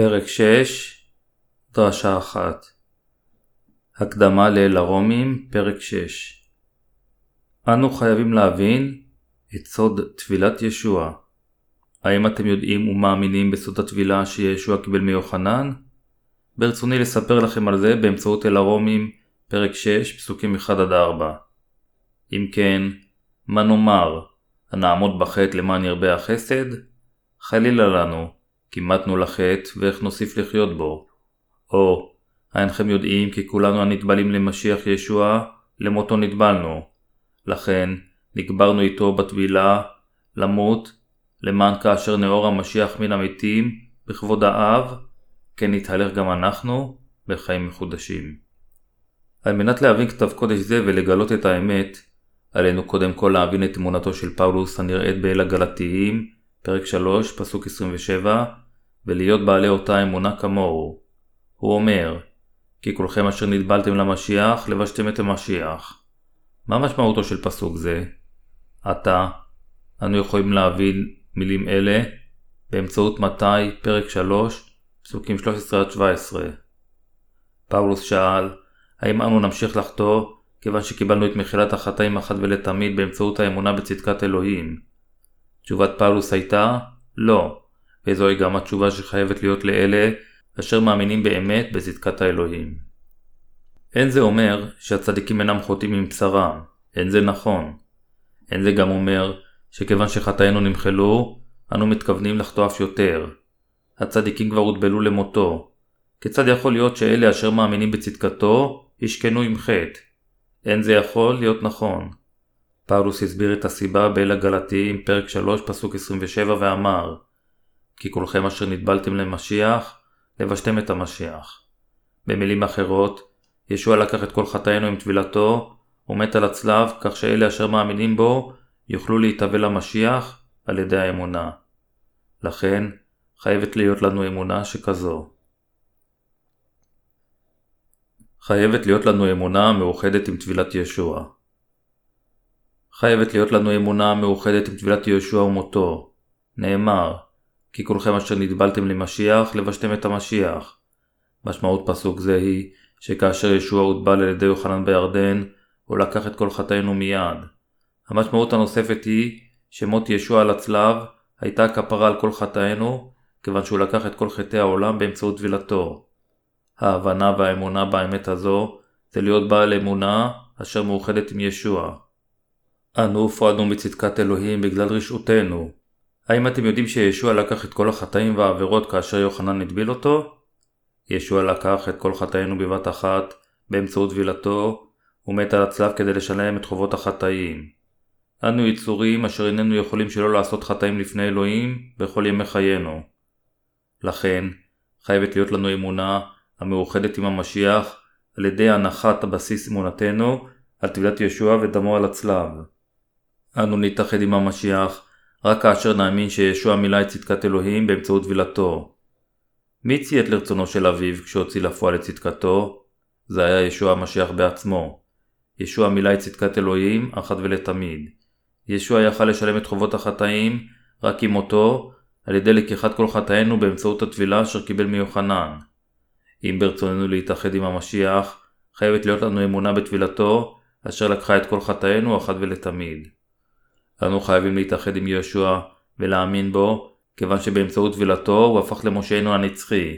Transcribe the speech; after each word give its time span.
פרק 0.00 0.26
6 0.26 1.04
דרשה 1.74 2.18
אחת 2.18 2.66
הקדמה 3.96 4.50
לאל 4.50 4.76
הרומים, 4.76 5.48
פרק 5.50 5.80
6 5.80 6.50
אנו 7.68 7.90
חייבים 7.90 8.32
להבין 8.32 9.02
את 9.54 9.66
סוד 9.66 10.00
טבילת 10.16 10.62
ישוע. 10.62 11.12
האם 12.04 12.26
אתם 12.26 12.46
יודעים 12.46 12.88
ומאמינים 12.88 13.50
בסוד 13.50 13.78
הטבילה 13.80 14.26
שישוע 14.26 14.82
קיבל 14.82 15.00
מיוחנן? 15.00 15.72
ברצוני 16.56 16.98
לספר 16.98 17.38
לכם 17.38 17.68
על 17.68 17.78
זה 17.78 17.96
באמצעות 17.96 18.46
אל 18.46 18.56
הרומים, 18.56 19.10
פרק 19.48 19.74
6, 19.74 20.12
פסוקים 20.12 20.56
1-4. 20.56 20.70
אם 22.32 22.46
כן, 22.52 22.82
מה 23.46 23.62
נאמר? 23.62 24.20
הנעמוד 24.72 25.18
בחטא 25.18 25.56
למען 25.56 25.84
ירבה 25.84 26.14
החסד? 26.14 26.66
חלילה 27.40 27.86
לנו. 27.86 28.39
כימתנו 28.70 29.16
לחטא 29.16 29.70
ואיך 29.76 30.02
נוסיף 30.02 30.36
לחיות 30.36 30.76
בו. 30.76 31.06
או, 31.72 32.12
אינכם 32.54 32.90
יודעים 32.90 33.30
כי 33.30 33.46
כולנו 33.46 33.82
הנטבלים 33.82 34.32
למשיח 34.32 34.86
ישוע, 34.86 35.44
למותו 35.80 36.16
נטבלנו. 36.16 36.82
לכן, 37.46 37.90
נקברנו 38.36 38.80
איתו 38.80 39.12
בטבילה, 39.12 39.82
למות, 40.36 40.92
למען 41.42 41.80
כאשר 41.80 42.16
נאור 42.16 42.46
המשיח 42.46 43.00
מן 43.00 43.12
המתים, 43.12 43.78
בכבוד 44.06 44.44
האב, 44.44 44.94
כן 45.56 45.74
נתהלך 45.74 46.14
גם 46.14 46.30
אנחנו, 46.30 46.98
בחיים 47.26 47.68
מחודשים. 47.68 48.36
על 49.42 49.56
מנת 49.56 49.82
להבין 49.82 50.08
כתב 50.08 50.32
קודש 50.32 50.58
זה 50.58 50.82
ולגלות 50.86 51.32
את 51.32 51.44
האמת, 51.44 51.98
עלינו 52.52 52.84
קודם 52.84 53.12
כל 53.12 53.30
להבין 53.34 53.64
את 53.64 53.76
אמונתו 53.76 54.14
של 54.14 54.34
פאולוס 54.34 54.80
הנראית 54.80 55.22
באל 55.22 55.40
הגלתיים, 55.40 56.30
פרק 56.62 56.86
3, 56.86 57.32
פסוק 57.32 57.66
27, 57.66 58.44
ולהיות 59.06 59.46
בעלי 59.46 59.68
אותה 59.68 60.02
אמונה 60.02 60.36
כמוהו. 60.36 61.00
הוא 61.56 61.74
אומר, 61.74 62.18
כי 62.82 62.94
כולכם 62.94 63.26
אשר 63.26 63.46
נטבלתם 63.46 63.94
למשיח, 63.94 64.68
לבשתם 64.68 65.08
את 65.08 65.18
המשיח. 65.18 66.02
מה 66.66 66.78
משמעותו 66.78 67.24
של 67.24 67.42
פסוק 67.42 67.76
זה? 67.76 68.04
עתה, 68.84 69.28
אנו 70.02 70.18
יכולים 70.18 70.52
להבין 70.52 71.14
מילים 71.36 71.68
אלה 71.68 72.02
באמצעות 72.70 73.20
מתי, 73.20 73.70
פרק 73.82 74.08
3, 74.08 74.76
פסוקים 75.04 75.36
13-17. 75.36 75.40
פאולוס 77.68 78.00
שאל, 78.00 78.48
האם 79.00 79.22
אנו 79.22 79.40
נמשיך 79.40 79.76
לחטוא 79.76 80.26
כיוון 80.60 80.82
שקיבלנו 80.82 81.26
את 81.26 81.36
מחילת 81.36 81.72
החטאים 81.72 82.16
אחת 82.16 82.36
ולתמיד 82.38 82.96
באמצעות 82.96 83.40
האמונה 83.40 83.72
בצדקת 83.72 84.24
אלוהים? 84.24 84.89
תשובת 85.70 85.90
פאולוס 85.98 86.32
הייתה, 86.32 86.78
לא, 87.16 87.62
וזוהי 88.06 88.36
גם 88.36 88.56
התשובה 88.56 88.90
שחייבת 88.90 89.42
להיות 89.42 89.64
לאלה 89.64 90.10
אשר 90.60 90.80
מאמינים 90.80 91.22
באמת 91.22 91.72
בצדקת 91.72 92.20
האלוהים. 92.20 92.74
אין 93.94 94.10
זה 94.10 94.20
אומר 94.20 94.68
שהצדיקים 94.78 95.40
אינם 95.40 95.58
חוטאים 95.60 95.94
עם 95.94 96.08
בשרם, 96.08 96.60
אין 96.96 97.10
זה 97.10 97.20
נכון. 97.20 97.76
אין 98.50 98.62
זה 98.62 98.72
גם 98.72 98.90
אומר 98.90 99.40
שכיוון 99.70 100.08
שחטאינו 100.08 100.60
נמחלו, 100.60 101.40
אנו 101.74 101.86
מתכוונים 101.86 102.38
לחטוא 102.38 102.66
אף 102.66 102.80
יותר. 102.80 103.26
הצדיקים 103.98 104.50
כבר 104.50 104.60
הוטבלו 104.60 105.00
למותו. 105.00 105.70
כיצד 106.20 106.48
יכול 106.48 106.72
להיות 106.72 106.96
שאלה 106.96 107.30
אשר 107.30 107.50
מאמינים 107.50 107.90
בצדקתו, 107.90 108.86
ישכנו 109.00 109.40
עם 109.40 109.56
חטא? 109.56 110.00
אין 110.64 110.82
זה 110.82 110.92
יכול 110.92 111.34
להיות 111.34 111.62
נכון. 111.62 112.10
פאולוס 112.90 113.22
הסביר 113.22 113.52
את 113.52 113.64
הסיבה 113.64 114.08
באל 114.08 114.30
הגלתיים, 114.30 115.04
פרק 115.04 115.28
3, 115.28 115.60
פסוק 115.66 115.94
27, 115.94 116.56
ואמר 116.60 117.16
כי 117.96 118.10
כולכם 118.10 118.46
אשר 118.46 118.66
נטבלתם 118.66 119.14
למשיח, 119.14 119.98
לבשתם 120.40 120.78
את 120.78 120.90
המשיח. 120.90 121.62
במילים 122.26 122.62
אחרות, 122.62 123.32
ישוע 123.70 123.96
לקח 123.96 124.22
את 124.22 124.32
כל 124.32 124.46
חטאינו 124.46 124.86
עם 124.86 124.96
טבילתו, 124.96 125.76
ומת 126.08 126.36
על 126.36 126.44
הצלב, 126.44 126.90
כך 127.00 127.16
שאלה 127.16 127.48
אשר 127.48 127.66
מאמינים 127.66 128.16
בו, 128.16 128.52
יוכלו 128.88 129.18
להתאבל 129.18 129.64
למשיח 129.64 130.42
על 130.66 130.78
ידי 130.78 130.98
האמונה. 130.98 131.50
לכן, 132.42 132.84
חייבת 133.38 133.76
להיות 133.76 134.02
לנו 134.02 134.26
אמונה 134.26 134.64
שכזו. 134.64 135.30
חייבת 138.40 138.86
להיות 138.86 139.06
לנו 139.06 139.32
אמונה 139.32 139.72
מאוחדת 139.72 140.28
עם 140.28 140.36
טבילת 140.36 140.74
ישוע. 140.74 141.39
חייבת 143.00 143.34
להיות 143.34 143.52
לנו 143.52 143.76
אמונה 143.76 144.14
מאוחדת 144.14 144.68
עם 144.68 144.76
טבילת 144.76 145.06
ישוע 145.06 145.42
ומותו. 145.42 146.12
נאמר, 146.56 147.16
כי 147.72 147.84
כולכם 147.84 148.14
אשר 148.14 148.34
נטבלתם 148.38 148.88
למשיח, 148.88 149.54
לבשתם 149.54 149.92
את 149.92 150.04
המשיח. 150.04 150.78
משמעות 151.44 151.82
פסוק 151.86 152.20
זה 152.20 152.36
היא, 152.36 152.70
שכאשר 153.00 153.52
ישוע 153.54 153.82
הוטבל 153.82 154.22
על 154.22 154.28
ידי 154.28 154.46
יוחנן 154.46 154.84
בירדן, 154.84 155.44
הוא 155.84 155.98
לקח 155.98 156.26
את 156.26 156.36
כל 156.36 156.50
חטאינו 156.50 156.94
מיד. 156.94 157.38
המשמעות 158.08 158.52
הנוספת 158.52 159.04
היא, 159.04 159.40
שמות 159.70 160.10
ישוע 160.10 160.40
על 160.40 160.50
הצלב 160.50 160.96
הייתה 161.40 161.68
כפרה 161.68 162.06
על 162.06 162.20
כל 162.20 162.32
חטאינו, 162.32 163.12
כיוון 163.42 163.64
שהוא 163.64 163.78
לקח 163.78 164.06
את 164.06 164.14
כל 164.14 164.30
חטאי 164.30 164.58
העולם 164.58 164.98
באמצעות 164.98 165.38
טבילתו. 165.38 166.06
ההבנה 166.78 167.34
והאמונה 167.38 167.84
באמת 167.84 168.28
הזו, 168.28 168.78
זה 169.12 169.20
להיות 169.20 169.48
בעל 169.48 169.74
אמונה 169.74 170.30
אשר 170.62 170.82
מאוחדת 170.82 171.32
עם 171.32 171.40
ישוע. 171.40 172.09
אנו 172.98 173.18
הופרדנו 173.18 173.66
מצדקת 173.66 174.20
אלוהים 174.20 174.60
בגלל 174.60 174.88
רשעותנו, 174.88 175.70
האם 176.28 176.46
אתם 176.46 176.64
יודעים 176.64 176.86
שישוע 176.86 177.32
לקח 177.32 177.64
את 177.64 177.74
כל 177.74 177.88
החטאים 177.88 178.38
והעבירות 178.38 178.90
כאשר 178.90 179.16
יוחנן 179.16 179.60
הטביל 179.62 179.90
אותו? 179.90 180.36
ישוע 181.10 181.42
לקח 181.42 181.88
את 181.88 181.96
כל 181.98 182.14
חטאינו 182.14 182.58
בבת 182.58 182.88
אחת, 182.88 183.34
באמצעות 183.70 184.10
טבילתו, 184.10 184.86
ומת 185.26 185.54
על 185.54 185.62
הצלב 185.62 185.92
כדי 185.96 186.12
לשלם 186.12 186.56
את 186.56 186.64
חובות 186.64 186.94
החטאים. 186.94 187.68
אנו 188.44 188.66
יצורים 188.66 189.24
אשר 189.24 189.46
איננו 189.46 189.74
יכולים 189.74 190.10
שלא 190.10 190.32
לעשות 190.32 190.64
חטאים 190.64 190.98
לפני 190.98 191.28
אלוהים 191.28 191.78
בכל 191.98 192.26
ימי 192.26 192.44
חיינו. 192.44 193.02
לכן, 194.02 194.44
חייבת 195.04 195.36
להיות 195.36 195.52
לנו 195.52 195.74
אמונה 195.74 196.20
המאוחדת 196.60 197.18
עם 197.18 197.24
המשיח 197.24 198.00
על 198.38 198.44
ידי 198.44 198.70
הנחת 198.70 199.24
הבסיס 199.24 199.68
אמונתנו 199.68 200.48
על 200.80 200.88
טבילת 200.88 201.20
ישוע 201.20 201.56
ודמו 201.56 201.96
על 201.96 202.04
הצלב. 202.04 202.48
אנו 203.58 203.76
נתאחד 203.76 204.22
עם 204.22 204.34
המשיח 204.34 205.06
רק 205.44 205.62
כאשר 205.62 205.96
נאמין 205.96 206.30
שישוע 206.30 206.76
מילא 206.76 207.00
את 207.00 207.08
צדקת 207.08 207.44
אלוהים 207.44 207.86
באמצעות 207.86 208.24
טבילתו. 208.24 208.94
מי 209.84 209.98
ציית 209.98 210.28
לרצונו 210.28 210.66
של 210.66 210.86
אביו 210.86 211.14
כשהוציא 211.24 211.62
לפועל 211.62 211.94
את 211.94 212.00
צדקתו? 212.00 212.84
זה 213.26 213.44
היה 213.44 213.60
ישוע 213.66 213.92
המשיח 213.92 214.30
בעצמו. 214.30 215.00
ישוע 215.58 215.88
מילא 215.88 216.14
את 216.14 216.18
צדקת 216.18 216.58
אלוהים 216.58 217.10
אחת 217.14 217.36
ולתמיד. 217.42 218.10
ישוע 218.68 219.02
יכל 219.02 219.24
לשלם 219.24 219.56
את 219.56 219.66
חובות 219.66 219.94
החטאים 219.94 220.66
רק 221.02 221.22
עם 221.22 221.30
מותו, 221.30 221.92
על 222.26 222.34
ידי 222.34 222.52
לקיחת 222.52 222.96
כל 222.96 223.08
חטאינו 223.08 223.60
באמצעות 223.60 224.02
הטבילה 224.02 224.42
אשר 224.42 224.66
קיבל 224.66 224.86
מיוחנן. 224.86 225.58
אם 226.44 226.58
ברצוננו 226.58 227.08
להתאחד 227.08 227.54
עם 227.54 227.62
המשיח, 227.62 228.40
חייבת 228.74 229.06
להיות 229.06 229.22
לנו 229.22 229.44
אמונה 229.44 229.72
בטבילתו, 229.72 230.58
אשר 230.88 231.08
לקחה 231.08 231.36
את 231.36 231.46
כל 231.46 231.60
חטאינו 231.60 232.16
אחת 232.16 232.36
ולתמיד. 232.40 233.08
אנו 234.02 234.20
חייבים 234.20 234.56
להתאחד 234.56 234.96
עם 234.96 235.06
יהושע 235.06 235.58
ולהאמין 235.98 236.52
בו, 236.52 236.96
כיוון 237.16 237.40
שבאמצעות 237.40 237.94
טבילתו 237.94 238.44
הוא 238.44 238.58
הפך 238.58 238.84
למושענו 238.84 239.34
הנצחי. 239.34 239.96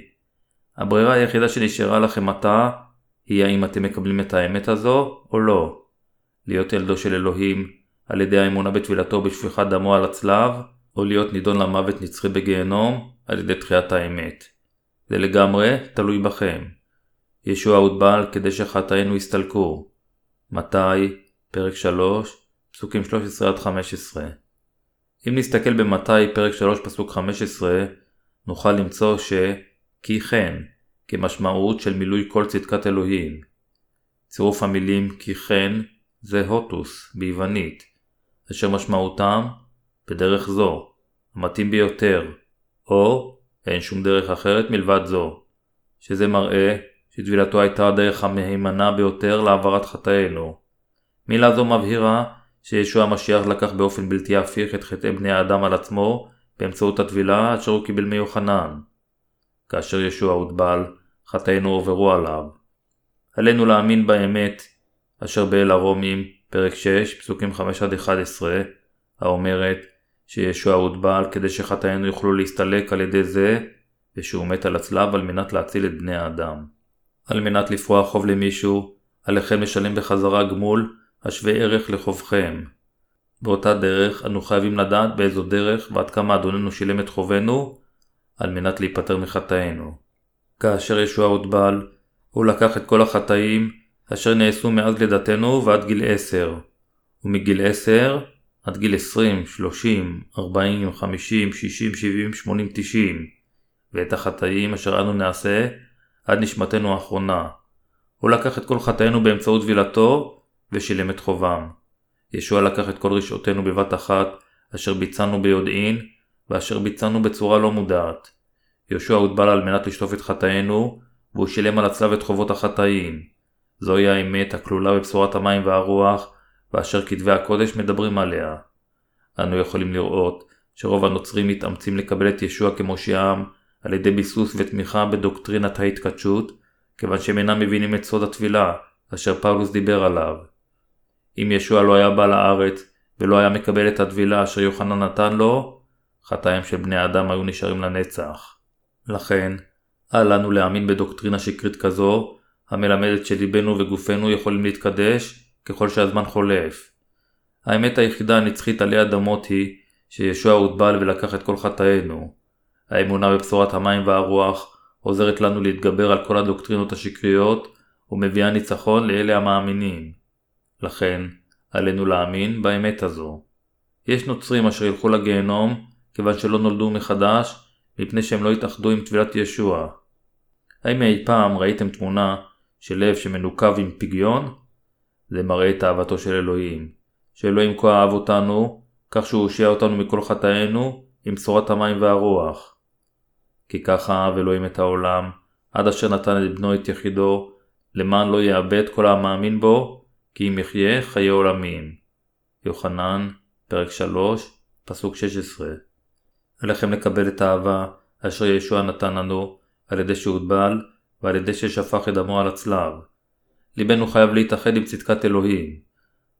הברירה 0.76 1.12
היחידה 1.12 1.48
שנשארה 1.48 1.98
לכם 1.98 2.28
עתה, 2.28 2.70
היא 3.26 3.44
האם 3.44 3.64
אתם 3.64 3.82
מקבלים 3.82 4.20
את 4.20 4.34
האמת 4.34 4.68
הזו 4.68 5.24
או 5.32 5.40
לא. 5.40 5.82
להיות 6.46 6.72
ילדו 6.72 6.96
של 6.96 7.14
אלוהים 7.14 7.70
על 8.08 8.20
ידי 8.20 8.38
האמונה 8.38 8.70
בטבילתו 8.70 9.16
ובשפיכת 9.16 9.66
דמו 9.70 9.94
על 9.94 10.04
הצלב, 10.04 10.52
או 10.96 11.04
להיות 11.04 11.32
נידון 11.32 11.58
למוות 11.58 12.02
נצחי 12.02 12.28
בגיהנום 12.28 13.10
על 13.26 13.38
ידי 13.38 13.54
תחיית 13.54 13.92
האמת. 13.92 14.44
זה 15.06 15.18
לגמרי 15.18 15.76
תלוי 15.94 16.18
בכם. 16.18 16.64
ישוע 17.44 17.76
הוטבל 17.76 18.26
כדי 18.32 18.50
שחטאינו 18.50 19.16
יסתלקו. 19.16 19.90
מתי? 20.50 21.16
פרק 21.50 21.74
3, 21.74 22.41
פסוקים 22.72 23.02
13-15. 23.02 24.20
אם 25.28 25.34
נסתכל 25.34 25.72
במתי 25.72 26.34
פרק 26.34 26.52
3 26.52 26.78
פסוק 26.84 27.10
15, 27.10 27.84
נוכל 28.46 28.72
למצוא 28.72 29.18
ש 29.18 29.32
כי 30.02 30.20
כן, 30.20 30.62
כמשמעות 31.08 31.80
של 31.80 31.94
מילוי 31.94 32.24
כל 32.28 32.46
צדקת 32.46 32.86
אלוהים. 32.86 33.40
צירוף 34.28 34.62
המילים 34.62 35.16
כי 35.18 35.34
כן 35.34 35.72
זה 36.20 36.46
הוטוס 36.46 37.12
ביוונית, 37.14 37.82
אשר 38.50 38.70
משמעותם 38.70 39.46
בדרך 40.10 40.48
זו, 40.48 40.92
המתאים 41.36 41.70
ביותר, 41.70 42.32
או 42.88 43.38
אין 43.66 43.80
שום 43.80 44.02
דרך 44.02 44.30
אחרת 44.30 44.70
מלבד 44.70 45.00
זו, 45.04 45.42
שזה 46.00 46.28
מראה 46.28 46.76
שטבילתו 47.10 47.60
הייתה 47.60 47.88
הדרך 47.88 48.24
המהימנה 48.24 48.92
ביותר 48.92 49.40
להעברת 49.40 49.84
חטאינו. 49.84 50.58
מילה 51.28 51.56
זו 51.56 51.64
מבהירה 51.64 52.34
שישוע 52.62 53.02
המשיח 53.02 53.46
לקח 53.46 53.72
באופן 53.72 54.08
בלתי 54.08 54.36
הפיך 54.36 54.74
את 54.74 54.84
חטאי 54.84 55.12
בני 55.12 55.32
האדם 55.32 55.64
על 55.64 55.74
עצמו 55.74 56.28
באמצעות 56.58 57.00
הטבילה 57.00 57.54
אשר 57.54 57.70
הוא 57.70 57.84
קיבל 57.84 58.04
מיוחנן. 58.04 58.80
כאשר 59.68 60.00
ישוע 60.00 60.32
הוטבל, 60.32 60.84
חטאינו 61.26 61.68
הועברו 61.68 62.12
עליו. 62.12 62.44
עלינו 63.36 63.66
להאמין 63.66 64.06
באמת, 64.06 64.62
אשר 65.24 65.44
באל 65.44 65.70
הרומים, 65.70 66.24
פרק 66.50 66.74
6, 66.74 67.14
פסוקים 67.14 67.52
5-11, 67.52 68.42
האומרת 69.20 69.78
שישוע 70.26 70.74
הוטבל 70.74 71.24
כדי 71.30 71.48
שחטאינו 71.48 72.06
יוכלו 72.06 72.32
להסתלק 72.32 72.92
על 72.92 73.00
ידי 73.00 73.24
זה, 73.24 73.60
ושהוא 74.16 74.46
מת 74.46 74.66
על 74.66 74.76
הצלב 74.76 75.14
על 75.14 75.22
מנת 75.22 75.52
להציל 75.52 75.86
את 75.86 75.98
בני 75.98 76.16
האדם. 76.16 76.64
על 77.26 77.40
מנת 77.40 77.70
לפרוע 77.70 78.04
חוב 78.04 78.26
למישהו, 78.26 78.94
עליכם 79.24 79.62
לשלם 79.62 79.94
בחזרה 79.94 80.44
גמול 80.44 80.96
השווה 81.24 81.52
ערך 81.52 81.90
לחובכם. 81.90 82.64
באותה 83.42 83.74
דרך 83.74 84.26
אנו 84.26 84.42
חייבים 84.42 84.78
לדעת 84.78 85.16
באיזו 85.16 85.42
דרך 85.42 85.88
ועד 85.92 86.10
כמה 86.10 86.34
אדוננו 86.34 86.72
שילם 86.72 87.00
את 87.00 87.08
חובנו 87.08 87.78
על 88.38 88.50
מנת 88.50 88.80
להיפטר 88.80 89.16
מחטאינו. 89.16 89.96
כאשר 90.60 90.98
ישוע 90.98 91.26
הוטבל, 91.26 91.86
הוא 92.30 92.44
לקח 92.44 92.76
את 92.76 92.86
כל 92.86 93.02
החטאים 93.02 93.70
אשר 94.12 94.34
נעשו 94.34 94.70
מאז 94.70 94.98
לידתנו 94.98 95.64
ועד 95.64 95.84
גיל 95.84 96.04
10, 96.04 96.54
ומגיל 97.24 97.66
10 97.66 98.18
עד 98.64 98.76
גיל 98.76 98.94
20, 98.94 99.46
30, 99.46 100.22
40, 100.38 100.92
50, 100.92 101.52
60, 101.52 101.94
70, 101.94 102.32
80, 102.32 102.68
90, 102.74 103.26
ואת 103.92 104.12
החטאים 104.12 104.74
אשר 104.74 105.00
אנו 105.00 105.12
נעשה 105.12 105.68
עד 106.24 106.38
נשמתנו 106.38 106.92
האחרונה. 106.92 107.48
הוא 108.18 108.30
לקח 108.30 108.58
את 108.58 108.64
כל 108.64 108.78
חטאינו 108.78 109.22
באמצעות 109.22 109.62
טבילתו 109.62 110.41
ושילם 110.72 111.10
את 111.10 111.20
חובם. 111.20 111.68
ישוע 112.32 112.62
לקח 112.62 112.88
את 112.88 112.98
כל 112.98 113.12
רשעותינו 113.12 113.64
בבת 113.64 113.94
אחת, 113.94 114.28
אשר 114.74 114.94
ביצענו 114.94 115.42
ביודעין, 115.42 116.06
ואשר 116.50 116.78
ביצענו 116.78 117.22
בצורה 117.22 117.58
לא 117.58 117.72
מודעת. 117.72 118.30
יהושע 118.90 119.14
הוטבל 119.14 119.48
על 119.48 119.64
מנת 119.64 119.86
לשטוף 119.86 120.14
את 120.14 120.20
חטאינו, 120.20 121.00
והוא 121.34 121.46
שילם 121.46 121.78
על 121.78 121.84
הצלב 121.84 122.12
את 122.12 122.22
חובות 122.22 122.50
החטאים. 122.50 123.22
זוהי 123.78 124.08
האמת 124.08 124.54
הכלולה 124.54 124.94
בבשורת 124.94 125.34
המים 125.34 125.66
והרוח, 125.66 126.32
ואשר 126.74 127.06
כתבי 127.06 127.30
הקודש 127.30 127.76
מדברים 127.76 128.18
עליה. 128.18 128.56
אנו 129.38 129.58
יכולים 129.58 129.92
לראות 129.92 130.44
שרוב 130.74 131.04
הנוצרים 131.04 131.48
מתאמצים 131.48 131.96
לקבל 131.96 132.28
את 132.28 132.42
ישוע 132.42 132.76
כמושיעם 132.76 133.44
על 133.82 133.94
ידי 133.94 134.10
ביסוס 134.10 134.54
ותמיכה 134.58 135.06
בדוקטרינת 135.06 135.78
ההתקדשות, 135.78 136.52
כיוון 136.98 137.18
שהם 137.18 137.38
אינם 137.38 137.60
מבינים 137.60 137.94
את 137.94 138.04
סוד 138.04 138.22
הטבילה, 138.22 138.72
אשר 139.14 139.34
פאולוס 139.34 139.70
דיבר 139.70 140.04
עליו. 140.04 140.51
אם 141.38 141.52
ישוע 141.52 141.82
לא 141.82 141.94
היה 141.94 142.10
בא 142.10 142.26
לארץ 142.26 142.92
ולא 143.20 143.38
היה 143.38 143.48
מקבל 143.48 143.88
את 143.88 144.00
הטבילה 144.00 144.44
אשר 144.44 144.60
יוחנן 144.60 145.02
נתן 145.02 145.36
לו, 145.36 145.82
חטאים 146.24 146.64
של 146.64 146.76
בני 146.76 147.04
אדם 147.04 147.30
היו 147.30 147.44
נשארים 147.44 147.80
לנצח. 147.80 148.56
לכן, 149.08 149.52
אל 150.14 150.34
לנו 150.34 150.50
להאמין 150.50 150.86
בדוקטרינה 150.86 151.38
שקרית 151.38 151.76
כזו, 151.76 152.38
המלמדת 152.70 153.26
שליבנו 153.26 153.78
וגופנו 153.78 154.30
יכולים 154.30 154.64
להתקדש 154.64 155.52
ככל 155.64 155.88
שהזמן 155.88 156.24
חולף. 156.24 156.90
האמת 157.66 157.98
היחידה 157.98 158.36
הנצחית 158.36 158.82
עלי 158.82 159.02
אדמות 159.02 159.46
היא 159.46 159.76
שישוע 160.08 160.52
הוטבל 160.52 160.98
ולקח 161.00 161.34
את 161.34 161.42
כל 161.42 161.56
חטאינו. 161.56 162.34
האמונה 162.90 163.34
בבשורת 163.34 163.74
המים 163.74 164.06
והרוח 164.06 164.76
עוזרת 165.00 165.40
לנו 165.40 165.60
להתגבר 165.60 166.12
על 166.12 166.24
כל 166.24 166.36
הדוקטרינות 166.36 166.92
השקריות 166.92 167.76
ומביאה 168.10 168.50
ניצחון 168.50 169.06
לאלה 169.06 169.36
המאמינים. 169.36 170.21
לכן, 170.82 171.22
עלינו 171.70 172.06
להאמין 172.06 172.62
באמת 172.62 173.02
הזו. 173.02 173.44
יש 174.06 174.26
נוצרים 174.26 174.66
אשר 174.66 174.84
ילכו 174.84 175.08
לגיהנום 175.08 175.86
כיוון 176.14 176.38
שלא 176.38 176.58
נולדו 176.58 176.90
מחדש 176.90 177.68
מפני 177.98 178.22
שהם 178.22 178.44
לא 178.44 178.52
התאחדו 178.52 178.90
עם 178.90 179.00
טבילת 179.00 179.36
ישוע. 179.36 179.88
האם 180.84 181.02
אי 181.02 181.22
פעם 181.26 181.58
ראיתם 181.58 181.88
תמונה 181.88 182.36
של 182.80 182.98
לב 182.98 183.14
שמנוקב 183.14 183.74
עם 183.78 183.90
פגיון? 183.98 184.54
זה 185.28 185.42
מראה 185.42 185.70
את 185.70 185.84
אהבתו 185.84 186.18
של 186.18 186.34
אלוהים. 186.34 186.92
שאלוהים 187.34 187.78
כה 187.78 188.00
אהב 188.00 188.12
אותנו, 188.12 188.82
כך 189.10 189.26
שהוא 189.26 189.42
הושיע 189.42 189.68
אותנו 189.68 189.96
מכל 189.96 190.22
חטאינו 190.22 191.04
עם 191.24 191.34
בשורת 191.34 191.70
המים 191.70 192.02
והרוח. 192.02 192.76
כי 193.68 193.82
ככה 193.82 194.14
אהב 194.14 194.38
אלוהים 194.38 194.64
את 194.64 194.78
העולם, 194.78 195.30
עד 195.72 195.86
אשר 195.86 196.08
נתן 196.08 196.44
את 196.44 196.54
בנו 196.54 196.74
את 196.74 196.88
יחידו, 196.88 197.52
למען 197.94 198.28
לא 198.28 198.42
יאבד 198.42 198.88
כל 198.94 199.06
המאמין 199.06 199.60
בו, 199.60 200.01
כי 200.34 200.48
אם 200.48 200.58
יחיה 200.58 201.02
חיי 201.02 201.28
עולמים. 201.28 201.94
יוחנן, 202.64 203.28
פרק 203.68 203.90
3, 203.90 204.50
פסוק 204.84 205.16
16. 205.16 205.68
עליכם 206.62 206.92
לקבל 206.92 207.28
את 207.28 207.40
האהבה 207.40 207.86
אשר 208.26 208.46
ישוע 208.46 208.82
נתן 208.82 209.14
לנו, 209.14 209.58
על 209.88 210.00
ידי 210.00 210.14
שהוטבל 210.14 210.80
ועל 211.22 211.36
ידי 211.36 211.54
ששפך 211.54 212.08
את 212.08 212.14
דמו 212.14 212.40
על 212.40 212.48
הצלב. 212.48 212.92
ליבנו 213.76 214.06
חייב 214.06 214.30
להתאחד 214.30 214.76
עם 214.76 214.84
צדקת 214.84 215.24
אלוהים. 215.24 215.80